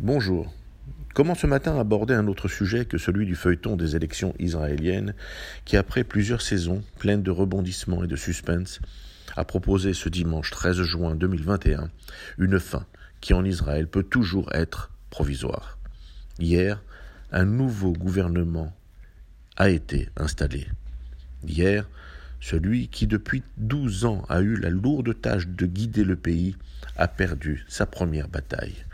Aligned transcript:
Bonjour. 0.00 0.54
Comment 1.12 1.34
ce 1.34 1.48
matin 1.48 1.76
aborder 1.76 2.14
un 2.14 2.28
autre 2.28 2.46
sujet 2.46 2.84
que 2.84 2.98
celui 2.98 3.26
du 3.26 3.34
feuilleton 3.34 3.74
des 3.74 3.96
élections 3.96 4.32
israéliennes 4.38 5.12
qui, 5.64 5.76
après 5.76 6.04
plusieurs 6.04 6.40
saisons 6.40 6.84
pleines 7.00 7.24
de 7.24 7.32
rebondissements 7.32 8.04
et 8.04 8.06
de 8.06 8.14
suspense, 8.14 8.78
a 9.34 9.44
proposé 9.44 9.94
ce 9.94 10.08
dimanche 10.08 10.52
13 10.52 10.82
juin 10.82 11.16
2021 11.16 11.90
une 12.38 12.60
fin 12.60 12.86
qui 13.20 13.34
en 13.34 13.44
Israël 13.44 13.88
peut 13.88 14.04
toujours 14.04 14.54
être 14.54 14.92
provisoire. 15.10 15.78
Hier, 16.38 16.80
un 17.32 17.44
nouveau 17.44 17.92
gouvernement 17.92 18.72
a 19.56 19.68
été 19.68 20.10
installé. 20.16 20.68
Hier, 21.44 21.88
celui 22.40 22.86
qui 22.86 23.08
depuis 23.08 23.42
douze 23.56 24.04
ans 24.04 24.24
a 24.28 24.42
eu 24.42 24.54
la 24.54 24.70
lourde 24.70 25.20
tâche 25.20 25.48
de 25.48 25.66
guider 25.66 26.04
le 26.04 26.14
pays 26.14 26.54
a 26.96 27.08
perdu 27.08 27.64
sa 27.66 27.84
première 27.84 28.28
bataille. 28.28 28.84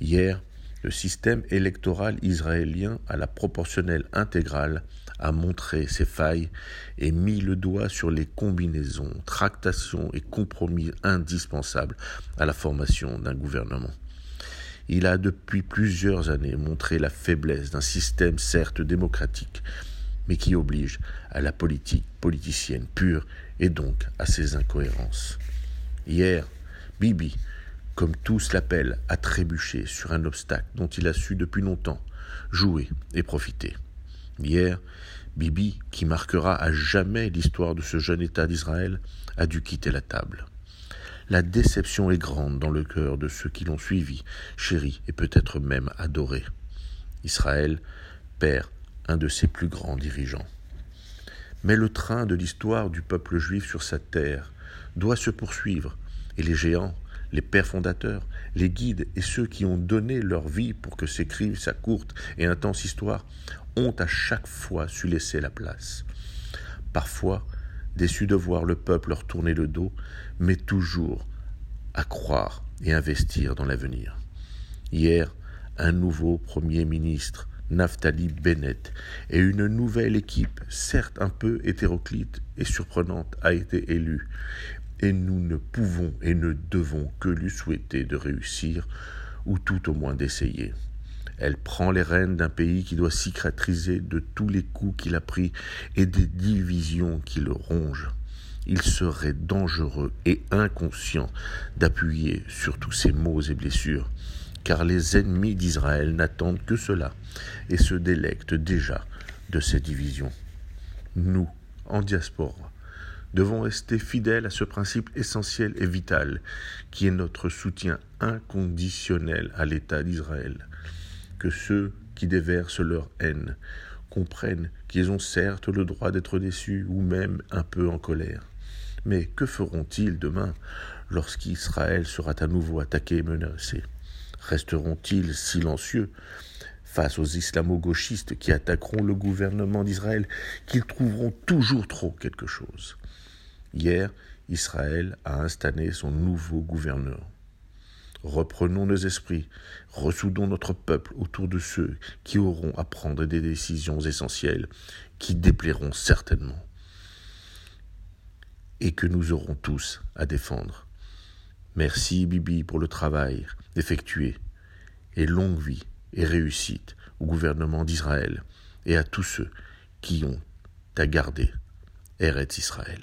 Hier, 0.00 0.42
le 0.82 0.90
système 0.90 1.42
électoral 1.50 2.18
israélien 2.22 2.98
à 3.08 3.16
la 3.16 3.26
proportionnelle 3.26 4.04
intégrale 4.12 4.82
a 5.18 5.32
montré 5.32 5.86
ses 5.86 6.04
failles 6.04 6.50
et 6.98 7.12
mis 7.12 7.40
le 7.40 7.56
doigt 7.56 7.88
sur 7.88 8.10
les 8.10 8.26
combinaisons, 8.26 9.12
tractations 9.24 10.10
et 10.12 10.20
compromis 10.20 10.92
indispensables 11.02 11.96
à 12.36 12.46
la 12.46 12.52
formation 12.52 13.18
d'un 13.18 13.34
gouvernement. 13.34 13.90
Il 14.88 15.06
a 15.06 15.18
depuis 15.18 15.62
plusieurs 15.62 16.30
années 16.30 16.56
montré 16.56 16.98
la 16.98 17.10
faiblesse 17.10 17.70
d'un 17.70 17.80
système 17.80 18.38
certes 18.38 18.82
démocratique, 18.82 19.62
mais 20.28 20.36
qui 20.36 20.54
oblige 20.54 21.00
à 21.30 21.40
la 21.40 21.52
politique 21.52 22.04
politicienne 22.20 22.86
pure 22.94 23.26
et 23.58 23.70
donc 23.70 24.06
à 24.18 24.26
ses 24.26 24.54
incohérences. 24.54 25.38
Hier, 26.06 26.46
Bibi, 27.00 27.34
comme 27.96 28.14
tous 28.14 28.52
l'appellent, 28.52 28.98
a 29.08 29.16
trébuché 29.16 29.86
sur 29.86 30.12
un 30.12 30.24
obstacle 30.26 30.66
dont 30.76 30.86
il 30.86 31.08
a 31.08 31.12
su 31.12 31.34
depuis 31.34 31.62
longtemps 31.62 32.00
jouer 32.52 32.88
et 33.14 33.22
profiter. 33.22 33.74
Hier, 34.38 34.78
Bibi, 35.36 35.78
qui 35.90 36.04
marquera 36.04 36.54
à 36.54 36.70
jamais 36.72 37.30
l'histoire 37.30 37.74
de 37.74 37.82
ce 37.82 37.98
jeune 37.98 38.22
État 38.22 38.46
d'Israël, 38.46 39.00
a 39.38 39.46
dû 39.46 39.62
quitter 39.62 39.90
la 39.90 40.02
table. 40.02 40.44
La 41.30 41.42
déception 41.42 42.10
est 42.10 42.18
grande 42.18 42.58
dans 42.58 42.70
le 42.70 42.84
cœur 42.84 43.18
de 43.18 43.28
ceux 43.28 43.48
qui 43.48 43.64
l'ont 43.64 43.78
suivi, 43.78 44.22
chéri 44.56 45.00
et 45.08 45.12
peut-être 45.12 45.58
même 45.58 45.90
adoré. 45.96 46.44
Israël 47.24 47.80
perd 48.38 48.68
un 49.08 49.16
de 49.16 49.26
ses 49.26 49.46
plus 49.46 49.68
grands 49.68 49.96
dirigeants. 49.96 50.46
Mais 51.64 51.76
le 51.76 51.88
train 51.88 52.26
de 52.26 52.34
l'histoire 52.34 52.90
du 52.90 53.00
peuple 53.00 53.38
juif 53.38 53.66
sur 53.66 53.82
sa 53.82 53.98
terre 53.98 54.52
doit 54.96 55.16
se 55.16 55.30
poursuivre, 55.30 55.96
et 56.36 56.42
les 56.42 56.54
géants, 56.54 56.94
les 57.32 57.42
pères 57.42 57.66
fondateurs, 57.66 58.26
les 58.54 58.70
guides 58.70 59.06
et 59.16 59.20
ceux 59.20 59.46
qui 59.46 59.64
ont 59.64 59.78
donné 59.78 60.20
leur 60.20 60.48
vie 60.48 60.72
pour 60.72 60.96
que 60.96 61.06
s'écrive 61.06 61.58
sa 61.58 61.72
courte 61.72 62.14
et 62.38 62.46
intense 62.46 62.84
histoire 62.84 63.26
ont 63.76 63.94
à 63.98 64.06
chaque 64.06 64.46
fois 64.46 64.88
su 64.88 65.06
laisser 65.06 65.40
la 65.40 65.50
place. 65.50 66.04
Parfois, 66.92 67.46
déçus 67.96 68.26
de 68.26 68.34
voir 68.34 68.64
le 68.64 68.74
peuple 68.74 69.10
leur 69.10 69.24
tourner 69.24 69.54
le 69.54 69.68
dos, 69.68 69.92
mais 70.38 70.56
toujours 70.56 71.26
à 71.94 72.04
croire 72.04 72.64
et 72.82 72.92
investir 72.92 73.54
dans 73.54 73.64
l'avenir. 73.64 74.18
Hier, 74.92 75.34
un 75.78 75.92
nouveau 75.92 76.38
Premier 76.38 76.84
ministre, 76.84 77.48
Naftali 77.70 78.28
Bennett, 78.28 78.92
et 79.30 79.38
une 79.38 79.66
nouvelle 79.66 80.16
équipe, 80.16 80.60
certes 80.68 81.18
un 81.20 81.28
peu 81.28 81.60
hétéroclite 81.64 82.40
et 82.56 82.64
surprenante, 82.64 83.36
a 83.42 83.52
été 83.52 83.92
élue 83.92 84.28
et 85.00 85.12
nous 85.12 85.40
ne 85.40 85.56
pouvons 85.56 86.14
et 86.22 86.34
ne 86.34 86.54
devons 86.70 87.10
que 87.20 87.28
lui 87.28 87.50
souhaiter 87.50 88.04
de 88.04 88.16
réussir, 88.16 88.88
ou 89.44 89.58
tout 89.58 89.90
au 89.90 89.94
moins 89.94 90.14
d'essayer. 90.14 90.74
Elle 91.38 91.56
prend 91.56 91.90
les 91.90 92.02
rênes 92.02 92.36
d'un 92.36 92.48
pays 92.48 92.82
qui 92.82 92.96
doit 92.96 93.10
cicatriser 93.10 94.00
de 94.00 94.20
tous 94.20 94.48
les 94.48 94.62
coups 94.62 95.02
qu'il 95.02 95.14
a 95.14 95.20
pris 95.20 95.52
et 95.94 96.06
des 96.06 96.26
divisions 96.26 97.20
qui 97.24 97.40
le 97.40 97.52
rongent. 97.52 98.14
Il 98.66 98.82
serait 98.82 99.34
dangereux 99.34 100.12
et 100.24 100.42
inconscient 100.50 101.30
d'appuyer 101.76 102.42
sur 102.48 102.78
tous 102.78 102.92
ces 102.92 103.12
maux 103.12 103.40
et 103.42 103.54
blessures, 103.54 104.10
car 104.64 104.84
les 104.84 105.16
ennemis 105.16 105.54
d'Israël 105.54 106.16
n'attendent 106.16 106.64
que 106.64 106.76
cela 106.76 107.14
et 107.68 107.76
se 107.76 107.94
délectent 107.94 108.54
déjà 108.54 109.04
de 109.50 109.60
ces 109.60 109.78
divisions. 109.78 110.32
Nous, 111.14 111.48
en 111.84 112.02
diaspora, 112.02 112.72
devons 113.36 113.60
rester 113.60 113.98
fidèles 113.98 114.46
à 114.46 114.50
ce 114.50 114.64
principe 114.64 115.10
essentiel 115.14 115.74
et 115.76 115.86
vital 115.86 116.40
qui 116.90 117.06
est 117.06 117.10
notre 117.10 117.50
soutien 117.50 117.98
inconditionnel 118.18 119.52
à 119.54 119.66
l'État 119.66 120.02
d'Israël. 120.02 120.66
Que 121.38 121.50
ceux 121.50 121.92
qui 122.14 122.26
déversent 122.26 122.80
leur 122.80 123.10
haine 123.20 123.56
comprennent 124.08 124.70
qu'ils 124.88 125.10
ont 125.10 125.18
certes 125.18 125.68
le 125.68 125.84
droit 125.84 126.12
d'être 126.12 126.38
déçus 126.38 126.86
ou 126.88 127.02
même 127.02 127.42
un 127.50 127.62
peu 127.62 127.90
en 127.90 127.98
colère. 127.98 128.42
Mais 129.04 129.26
que 129.26 129.44
feront-ils 129.44 130.18
demain 130.18 130.54
lorsqu'Israël 131.10 132.06
sera 132.06 132.32
à 132.38 132.46
nouveau 132.46 132.80
attaqué 132.80 133.18
et 133.18 133.22
menacé? 133.22 133.82
Resteront-ils 134.40 135.34
silencieux 135.34 136.10
face 136.84 137.18
aux 137.18 137.26
islamo-gauchistes 137.26 138.38
qui 138.38 138.50
attaqueront 138.50 139.02
le 139.02 139.14
gouvernement 139.14 139.84
d'Israël, 139.84 140.26
qu'ils 140.64 140.86
trouveront 140.86 141.34
toujours 141.44 141.86
trop 141.86 142.12
quelque 142.12 142.46
chose? 142.46 142.96
Hier, 143.76 144.10
Israël 144.48 145.18
a 145.26 145.42
installé 145.42 145.92
son 145.92 146.10
nouveau 146.10 146.62
gouverneur. 146.62 147.20
Reprenons 148.22 148.86
nos 148.86 148.96
esprits, 148.96 149.50
ressoudons 149.92 150.46
notre 150.46 150.72
peuple 150.72 151.12
autour 151.18 151.46
de 151.46 151.58
ceux 151.58 151.98
qui 152.24 152.38
auront 152.38 152.72
à 152.78 152.84
prendre 152.84 153.26
des 153.26 153.42
décisions 153.42 154.00
essentielles 154.00 154.66
qui 155.18 155.34
déplairont 155.34 155.92
certainement 155.92 156.66
et 158.80 158.92
que 158.92 159.06
nous 159.06 159.32
aurons 159.32 159.56
tous 159.56 160.00
à 160.14 160.24
défendre. 160.24 160.86
Merci 161.74 162.24
Bibi 162.24 162.64
pour 162.64 162.78
le 162.78 162.88
travail 162.88 163.46
effectué 163.76 164.38
et 165.16 165.26
longue 165.26 165.60
vie 165.60 165.84
et 166.14 166.24
réussite 166.24 166.96
au 167.20 167.26
gouvernement 167.26 167.84
d'Israël 167.84 168.42
et 168.86 168.96
à 168.96 169.04
tous 169.04 169.22
ceux 169.22 169.50
qui 170.00 170.24
ont 170.24 170.40
à 170.96 171.06
garder 171.06 171.52
Eretz 172.20 172.56
Israël. 172.56 173.02